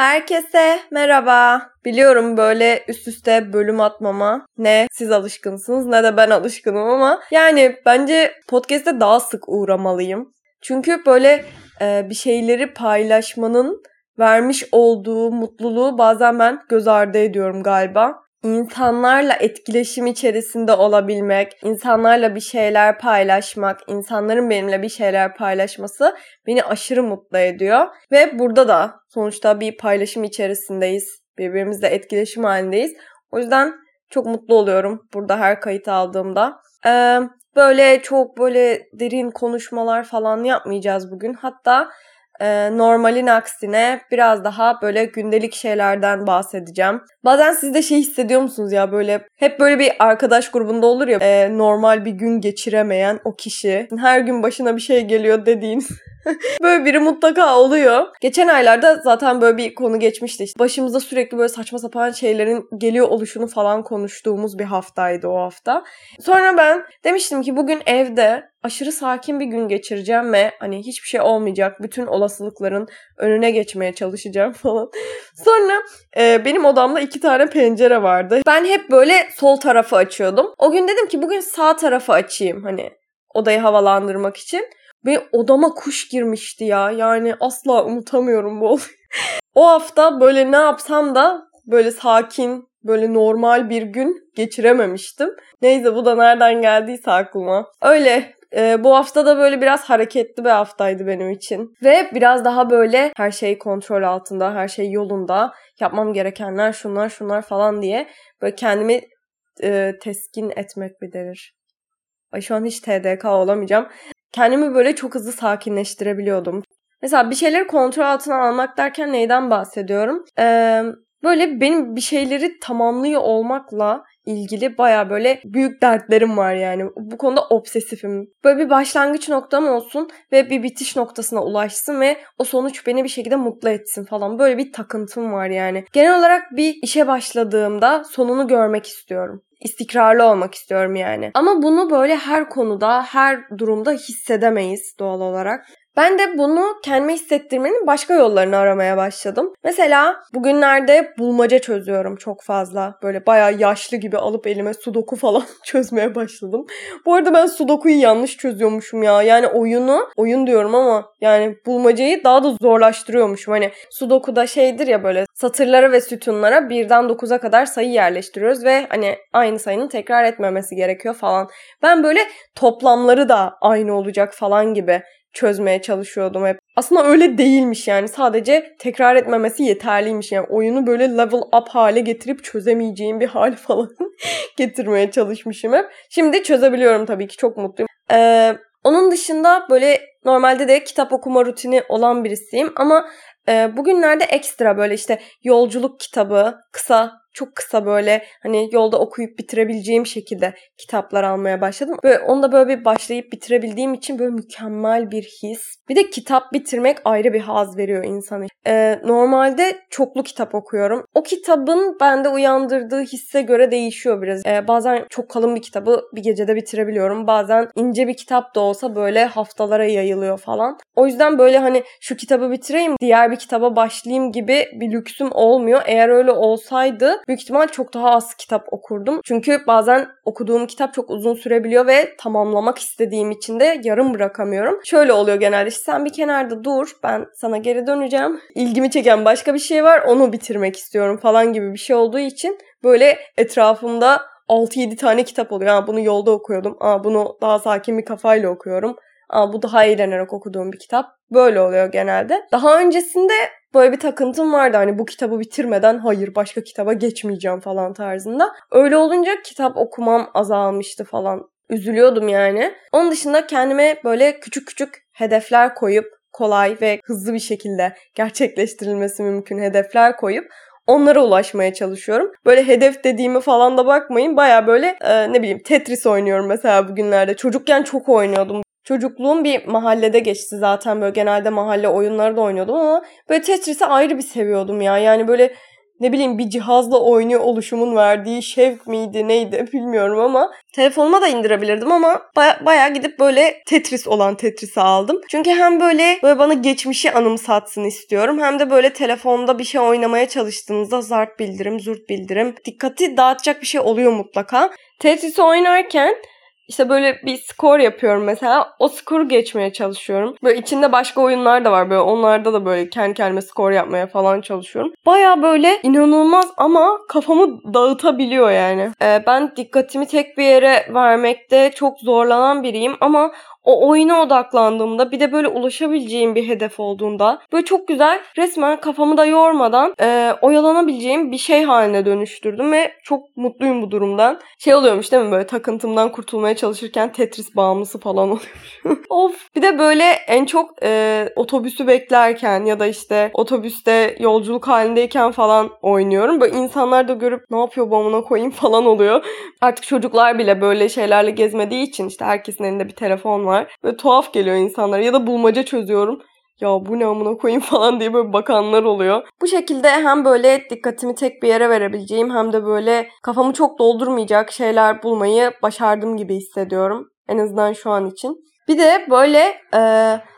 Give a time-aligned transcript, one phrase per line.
[0.00, 1.70] Herkese merhaba.
[1.84, 7.76] Biliyorum böyle üst üste bölüm atmama ne siz alışkınsınız ne de ben alışkınım ama yani
[7.86, 10.34] bence podcast'te daha sık uğramalıyım.
[10.62, 11.44] Çünkü böyle
[11.80, 13.82] e, bir şeyleri paylaşmanın
[14.18, 22.40] vermiş olduğu mutluluğu bazen ben göz ardı ediyorum galiba insanlarla etkileşim içerisinde olabilmek, insanlarla bir
[22.40, 26.16] şeyler paylaşmak, insanların benimle bir şeyler paylaşması
[26.46, 27.86] beni aşırı mutlu ediyor.
[28.12, 31.20] Ve burada da sonuçta bir paylaşım içerisindeyiz.
[31.38, 32.92] Birbirimizle etkileşim halindeyiz.
[33.30, 33.74] O yüzden
[34.10, 36.60] çok mutlu oluyorum burada her kayıt aldığımda.
[36.86, 37.18] Ee,
[37.56, 41.34] böyle çok böyle derin konuşmalar falan yapmayacağız bugün.
[41.34, 41.88] Hatta
[42.40, 47.00] e, normalin aksine biraz daha böyle gündelik şeylerden bahsedeceğim.
[47.24, 51.18] Bazen siz de şey hissediyor musunuz ya böyle hep böyle bir arkadaş grubunda olur ya
[51.18, 53.88] e, normal bir gün geçiremeyen o kişi.
[54.00, 55.86] Her gün başına bir şey geliyor dediğin
[56.62, 58.06] böyle biri mutlaka oluyor.
[58.20, 60.44] Geçen aylarda zaten böyle bir konu geçmişti.
[60.44, 65.84] İşte başımıza sürekli böyle saçma sapan şeylerin geliyor oluşunu falan konuştuğumuz bir haftaydı o hafta.
[66.20, 71.20] Sonra ben demiştim ki bugün evde aşırı sakin bir gün geçireceğim ve hani hiçbir şey
[71.20, 71.82] olmayacak.
[71.82, 74.90] Bütün olasılıkların önüne geçmeye çalışacağım falan.
[75.44, 75.82] Sonra
[76.16, 78.40] e, benim odamda iki tane pencere vardı.
[78.46, 80.54] Ben hep böyle sol tarafı açıyordum.
[80.58, 82.90] O gün dedim ki bugün sağ tarafı açayım hani
[83.34, 84.66] odayı havalandırmak için.
[85.06, 86.90] Ve odama kuş girmişti ya.
[86.90, 88.86] Yani asla unutamıyorum bu olayı.
[89.54, 95.30] o hafta böyle ne yapsam da böyle sakin, böyle normal bir gün geçirememiştim.
[95.62, 97.66] Neyse bu da nereden geldiyse aklıma.
[97.82, 101.74] Öyle e, bu hafta da böyle biraz hareketli bir haftaydı benim için.
[101.82, 105.52] Ve biraz daha böyle her şey kontrol altında, her şey yolunda.
[105.80, 108.08] Yapmam gerekenler şunlar şunlar falan diye
[108.42, 109.00] böyle kendimi
[109.62, 111.54] e, teskin etmek bir denir.
[112.32, 113.88] Ay şu an hiç TDK olamayacağım
[114.32, 116.62] kendimi böyle çok hızlı sakinleştirebiliyordum.
[117.02, 120.24] Mesela bir şeyleri kontrol altına almak derken neyden bahsediyorum?
[120.38, 120.82] Ee,
[121.22, 126.84] böyle benim bir şeyleri tamamlıyor olmakla ilgili baya böyle büyük dertlerim var yani.
[126.96, 128.26] Bu konuda obsesifim.
[128.44, 133.08] Böyle bir başlangıç noktam olsun ve bir bitiş noktasına ulaşsın ve o sonuç beni bir
[133.08, 134.38] şekilde mutlu etsin falan.
[134.38, 135.84] Böyle bir takıntım var yani.
[135.92, 141.30] Genel olarak bir işe başladığımda sonunu görmek istiyorum istikrarlı olmak istiyorum yani.
[141.34, 145.66] Ama bunu böyle her konuda, her durumda hissedemeyiz doğal olarak.
[145.96, 149.52] Ben de bunu kendime hissettirmenin başka yollarını aramaya başladım.
[149.64, 152.94] Mesela bugünlerde bulmaca çözüyorum çok fazla.
[153.02, 156.66] Böyle bayağı yaşlı gibi alıp elime sudoku falan çözmeye başladım.
[157.06, 159.22] Bu arada ben sudokuyu yanlış çözüyormuşum ya.
[159.22, 163.52] Yani oyunu, oyun diyorum ama yani bulmacayı daha da zorlaştırıyormuşum.
[163.52, 169.16] Hani sudokuda şeydir ya böyle satırlara ve sütunlara birden 9'a kadar sayı yerleştiriyoruz ve hani
[169.32, 171.48] aynı sayının tekrar etmemesi gerekiyor falan.
[171.82, 172.20] Ben böyle
[172.54, 176.58] toplamları da aynı olacak falan gibi çözmeye çalışıyordum hep.
[176.76, 178.08] Aslında öyle değilmiş yani.
[178.08, 180.32] Sadece tekrar etmemesi yeterliymiş.
[180.32, 183.90] Yani oyunu böyle level up hale getirip çözemeyeceğim bir hal falan
[184.56, 185.86] getirmeye çalışmışım hep.
[186.10, 187.36] Şimdi çözebiliyorum tabii ki.
[187.36, 187.88] Çok mutluyum.
[188.12, 193.06] Ee, onun dışında böyle normalde de kitap okuma rutini olan birisiyim ama
[193.48, 200.06] e, bugünlerde ekstra böyle işte yolculuk kitabı, kısa çok kısa böyle hani yolda okuyup bitirebileceğim
[200.06, 201.98] şekilde kitaplar almaya başladım.
[202.04, 205.74] Böyle onu da böyle bir başlayıp bitirebildiğim için böyle mükemmel bir his.
[205.88, 208.46] Bir de kitap bitirmek ayrı bir haz veriyor insana.
[208.66, 211.04] Ee, normalde çoklu kitap okuyorum.
[211.14, 214.46] O kitabın bende uyandırdığı hisse göre değişiyor biraz.
[214.46, 217.26] Ee, bazen çok kalın bir kitabı bir gecede bitirebiliyorum.
[217.26, 220.78] Bazen ince bir kitap da olsa böyle haftalara yayılıyor falan.
[220.96, 225.82] O yüzden böyle hani şu kitabı bitireyim diğer bir kitaba başlayayım gibi bir lüksüm olmuyor.
[225.86, 229.20] Eğer öyle olsaydı büyük ihtimal çok daha az kitap okurdum.
[229.24, 234.80] Çünkü bazen okuduğum kitap çok uzun sürebiliyor ve tamamlamak istediğim için de yarım bırakamıyorum.
[234.84, 238.40] Şöyle oluyor genelde işte sen bir kenarda dur ben sana geri döneceğim.
[238.54, 242.58] İlgimi çeken başka bir şey var onu bitirmek istiyorum falan gibi bir şey olduğu için
[242.84, 245.70] böyle etrafımda 6-7 tane kitap oluyor.
[245.70, 246.76] Ha, bunu yolda okuyordum.
[246.80, 248.96] Aa, bunu daha sakin bir kafayla okuyorum.
[249.28, 251.06] Aa, bu daha eğlenerek okuduğum bir kitap.
[251.30, 252.46] Böyle oluyor genelde.
[252.52, 253.32] Daha öncesinde
[253.74, 254.76] böyle bir takıntım vardı.
[254.76, 258.52] Hani bu kitabı bitirmeden hayır başka kitaba geçmeyeceğim falan tarzında.
[258.72, 261.50] Öyle olunca kitap okumam azalmıştı falan.
[261.70, 262.74] Üzülüyordum yani.
[262.92, 269.58] Onun dışında kendime böyle küçük küçük hedefler koyup kolay ve hızlı bir şekilde gerçekleştirilmesi mümkün
[269.58, 270.50] hedefler koyup
[270.86, 272.32] onlara ulaşmaya çalışıyorum.
[272.46, 274.36] Böyle hedef dediğimi falan da bakmayın.
[274.36, 277.36] Baya böyle e, ne bileyim Tetris oynuyorum mesela bugünlerde.
[277.36, 278.62] Çocukken çok oynuyordum.
[278.90, 284.16] Çocukluğum bir mahallede geçti zaten böyle genelde mahalle oyunları da oynuyordum ama böyle Tetris'i ayrı
[284.16, 284.98] bir seviyordum ya.
[284.98, 285.54] Yani böyle
[286.00, 291.92] ne bileyim bir cihazla oynuyor oluşumun verdiği şevk miydi neydi bilmiyorum ama telefonuma da indirebilirdim
[291.92, 295.20] ama baya, bayağı gidip böyle Tetris olan Tetris'i aldım.
[295.28, 300.28] Çünkü hem böyle böyle bana geçmişi anımsatsın istiyorum hem de böyle telefonda bir şey oynamaya
[300.28, 304.70] çalıştığınızda zart bildirim, zurt bildirim dikkati dağıtacak bir şey oluyor mutlaka.
[304.98, 306.14] Tetris'i oynarken
[306.70, 308.74] işte böyle bir skor yapıyorum mesela.
[308.78, 310.34] O skoru geçmeye çalışıyorum.
[310.42, 311.90] Böyle içinde başka oyunlar da var.
[311.90, 314.92] Böyle onlarda da böyle kendi kendime skor yapmaya falan çalışıyorum.
[315.06, 318.90] Baya böyle inanılmaz ama kafamı dağıtabiliyor yani.
[319.02, 323.32] Ee, ben dikkatimi tek bir yere vermekte çok zorlanan biriyim ama
[323.64, 329.16] o oyuna odaklandığımda bir de böyle ulaşabileceğim bir hedef olduğunda böyle çok güzel resmen kafamı
[329.16, 334.40] da yormadan e, oyalanabileceğim bir şey haline dönüştürdüm ve çok mutluyum bu durumdan.
[334.58, 339.06] Şey oluyormuş değil mi böyle takıntımdan kurtulmaya çalışırken Tetris bağımlısı falan oluyormuş.
[339.10, 345.32] of bir de böyle en çok e, otobüsü beklerken ya da işte otobüste yolculuk halindeyken
[345.32, 346.40] falan oynuyorum.
[346.40, 349.24] Böyle insanlar da görüp ne yapıyor bu koyayım falan oluyor.
[349.60, 353.76] Artık çocuklar bile böyle şeylerle gezmediği için işte herkesin elinde bir telefon var var.
[353.84, 355.02] Ve tuhaf geliyor insanlara.
[355.02, 356.20] Ya da bulmaca çözüyorum
[356.60, 359.28] ya bu ne amına koyayım falan diye böyle bakanlar oluyor.
[359.42, 364.52] Bu şekilde hem böyle dikkatimi tek bir yere verebileceğim hem de böyle kafamı çok doldurmayacak
[364.52, 367.08] şeyler bulmayı başardım gibi hissediyorum.
[367.28, 368.36] En azından şu an için.
[368.68, 369.80] Bir de böyle e,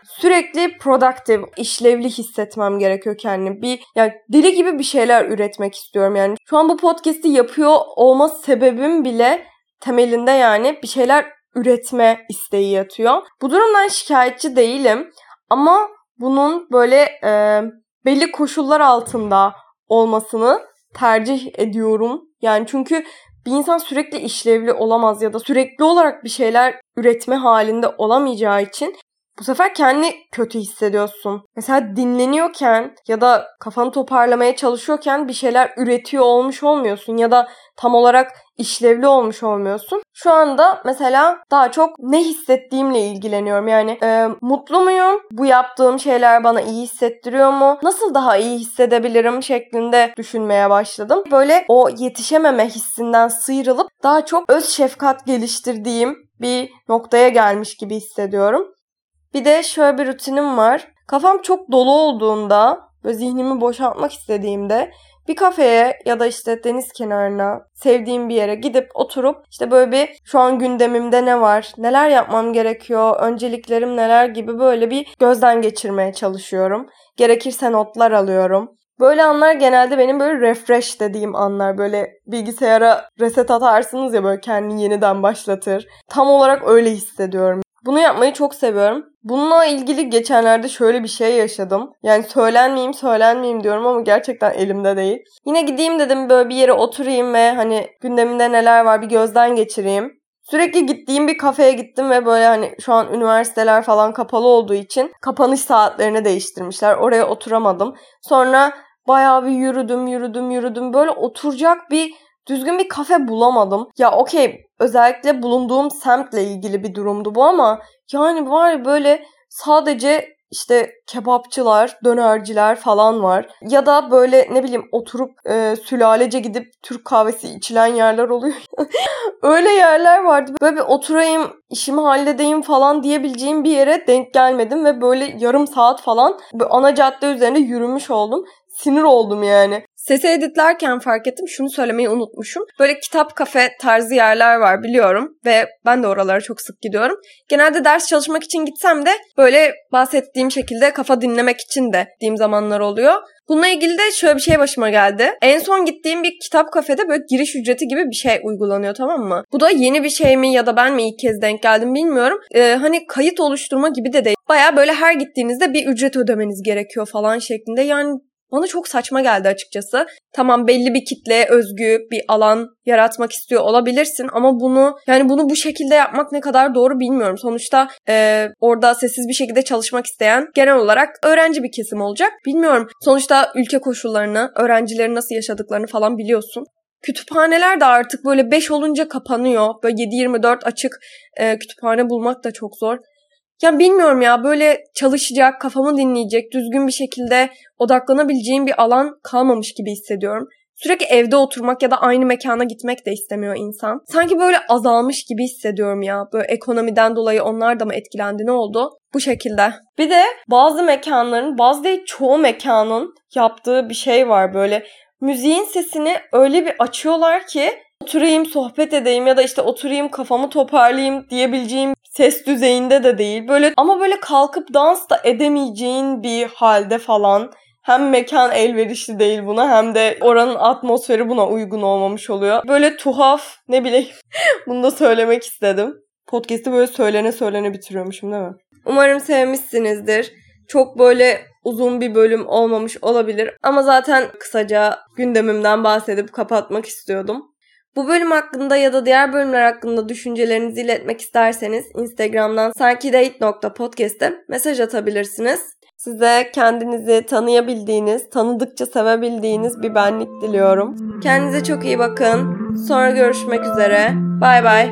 [0.04, 3.62] sürekli productive, işlevli hissetmem gerekiyor kendimi.
[3.62, 6.34] Bir yani deli gibi bir şeyler üretmek istiyorum yani.
[6.50, 9.44] Şu an bu podcast'i yapıyor olma sebebim bile
[9.80, 13.22] temelinde yani bir şeyler üretme isteği yatıyor.
[13.42, 15.10] Bu durumdan şikayetçi değilim
[15.50, 15.88] ama
[16.18, 17.62] bunun böyle e,
[18.04, 19.54] belli koşullar altında
[19.88, 20.60] olmasını
[20.94, 22.22] tercih ediyorum.
[22.42, 23.04] Yani çünkü
[23.46, 28.96] bir insan sürekli işlevli olamaz ya da sürekli olarak bir şeyler üretme halinde olamayacağı için
[29.38, 31.42] bu sefer kendi kötü hissediyorsun.
[31.56, 37.94] Mesela dinleniyorken ya da kafanı toparlamaya çalışıyorken bir şeyler üretiyor olmuş olmuyorsun ya da tam
[37.94, 40.02] olarak işlevli olmuş olmuyorsun.
[40.14, 43.68] Şu anda mesela daha çok ne hissettiğimle ilgileniyorum.
[43.68, 45.20] Yani e, mutlu muyum?
[45.32, 47.78] Bu yaptığım şeyler bana iyi hissettiriyor mu?
[47.82, 51.24] Nasıl daha iyi hissedebilirim şeklinde düşünmeye başladım.
[51.30, 58.74] Böyle o yetişememe hissinden sıyrılıp daha çok öz şefkat geliştirdiğim bir noktaya gelmiş gibi hissediyorum.
[59.34, 60.88] Bir de şöyle bir rutinim var.
[61.06, 64.90] Kafam çok dolu olduğunda ve zihnimi boşaltmak istediğimde
[65.28, 70.08] bir kafeye ya da işte deniz kenarına sevdiğim bir yere gidip oturup işte böyle bir
[70.24, 76.12] şu an gündemimde ne var, neler yapmam gerekiyor, önceliklerim neler gibi böyle bir gözden geçirmeye
[76.12, 76.86] çalışıyorum.
[77.16, 78.70] Gerekirse notlar alıyorum.
[79.00, 81.78] Böyle anlar genelde benim böyle refresh dediğim anlar.
[81.78, 85.86] Böyle bilgisayara reset atarsınız ya böyle kendini yeniden başlatır.
[86.08, 87.62] Tam olarak öyle hissediyorum.
[87.84, 89.06] Bunu yapmayı çok seviyorum.
[89.24, 91.92] Bununla ilgili geçenlerde şöyle bir şey yaşadım.
[92.02, 95.18] Yani söylenmeyeyim söylenmeyeyim diyorum ama gerçekten elimde değil.
[95.46, 100.22] Yine gideyim dedim böyle bir yere oturayım ve hani gündemimde neler var bir gözden geçireyim.
[100.50, 105.12] Sürekli gittiğim bir kafeye gittim ve böyle hani şu an üniversiteler falan kapalı olduğu için
[105.20, 106.94] kapanış saatlerini değiştirmişler.
[106.96, 107.94] Oraya oturamadım.
[108.22, 108.72] Sonra
[109.08, 110.92] bayağı bir yürüdüm, yürüdüm, yürüdüm.
[110.92, 112.14] Böyle oturacak bir
[112.48, 113.88] düzgün bir kafe bulamadım.
[113.98, 120.90] Ya okey özellikle bulunduğum semtle ilgili bir durumdu bu ama yani var böyle sadece işte
[121.06, 123.48] kebapçılar, dönerciler falan var.
[123.62, 128.54] Ya da böyle ne bileyim oturup e, sülalece gidip Türk kahvesi içilen yerler oluyor.
[129.42, 130.52] Öyle yerler vardı.
[130.60, 136.02] Böyle bir oturayım, işimi halledeyim falan diyebileceğim bir yere denk gelmedim ve böyle yarım saat
[136.02, 136.38] falan
[136.70, 138.44] ana cadde üzerinde yürümüş oldum.
[138.68, 139.84] Sinir oldum yani.
[140.02, 141.48] Sesi editlerken fark ettim.
[141.48, 142.62] Şunu söylemeyi unutmuşum.
[142.80, 145.38] Böyle kitap kafe tarzı yerler var biliyorum.
[145.44, 147.16] Ve ben de oralara çok sık gidiyorum.
[147.48, 152.80] Genelde ders çalışmak için gitsem de böyle bahsettiğim şekilde kafa dinlemek için de gittiğim zamanlar
[152.80, 153.14] oluyor.
[153.48, 155.30] Bununla ilgili de şöyle bir şey başıma geldi.
[155.42, 159.44] En son gittiğim bir kitap kafede böyle giriş ücreti gibi bir şey uygulanıyor tamam mı?
[159.52, 162.38] Bu da yeni bir şey mi ya da ben mi ilk kez denk geldim bilmiyorum.
[162.54, 164.36] Ee, hani kayıt oluşturma gibi de değil.
[164.48, 167.82] Baya böyle her gittiğinizde bir ücret ödemeniz gerekiyor falan şeklinde.
[167.82, 168.18] Yani
[168.52, 170.06] bana çok saçma geldi açıkçası.
[170.32, 175.56] Tamam belli bir kitleye özgü bir alan yaratmak istiyor olabilirsin ama bunu yani bunu bu
[175.56, 177.38] şekilde yapmak ne kadar doğru bilmiyorum.
[177.38, 182.32] Sonuçta e, orada sessiz bir şekilde çalışmak isteyen genel olarak öğrenci bir kesim olacak.
[182.46, 182.88] Bilmiyorum.
[183.00, 186.64] Sonuçta ülke koşullarını, öğrencilerin nasıl yaşadıklarını falan biliyorsun.
[187.02, 189.74] Kütüphaneler de artık böyle 5 olunca kapanıyor.
[189.82, 190.92] Böyle 7-24 açık
[191.36, 192.98] e, kütüphane bulmak da çok zor.
[193.62, 199.90] Ya bilmiyorum ya böyle çalışacak, kafamı dinleyecek, düzgün bir şekilde odaklanabileceğim bir alan kalmamış gibi
[199.90, 200.48] hissediyorum.
[200.74, 204.00] Sürekli evde oturmak ya da aynı mekana gitmek de istemiyor insan.
[204.12, 206.24] Sanki böyle azalmış gibi hissediyorum ya.
[206.32, 208.90] Böyle ekonomiden dolayı onlar da mı etkilendi ne oldu?
[209.14, 209.72] Bu şekilde.
[209.98, 214.86] Bir de bazı mekanların, bazı değil çoğu mekanın yaptığı bir şey var böyle
[215.20, 217.70] müziğin sesini öyle bir açıyorlar ki
[218.02, 223.48] oturayım sohbet edeyim ya da işte oturayım kafamı toparlayayım diyebileceğim ses düzeyinde de değil.
[223.48, 227.52] Böyle ama böyle kalkıp dans da edemeyeceğin bir halde falan.
[227.82, 232.62] Hem mekan elverişli değil buna hem de oranın atmosferi buna uygun olmamış oluyor.
[232.68, 234.08] Böyle tuhaf ne bileyim
[234.66, 235.94] bunu da söylemek istedim.
[236.26, 238.54] Podcast'ı böyle söylene söylene bitiriyormuşum değil mi?
[238.86, 240.32] Umarım sevmişsinizdir.
[240.68, 247.51] Çok böyle uzun bir bölüm olmamış olabilir ama zaten kısaca gündemimden bahsedip kapatmak istiyordum.
[247.96, 255.60] Bu bölüm hakkında ya da diğer bölümler hakkında düşüncelerinizi iletmek isterseniz Instagram'dan sankidate.podcast'e mesaj atabilirsiniz.
[255.96, 261.20] Size kendinizi tanıyabildiğiniz, tanıdıkça sevebildiğiniz bir benlik diliyorum.
[261.20, 262.74] Kendinize çok iyi bakın.
[262.88, 264.10] Sonra görüşmek üzere.
[264.40, 264.90] Bay bay.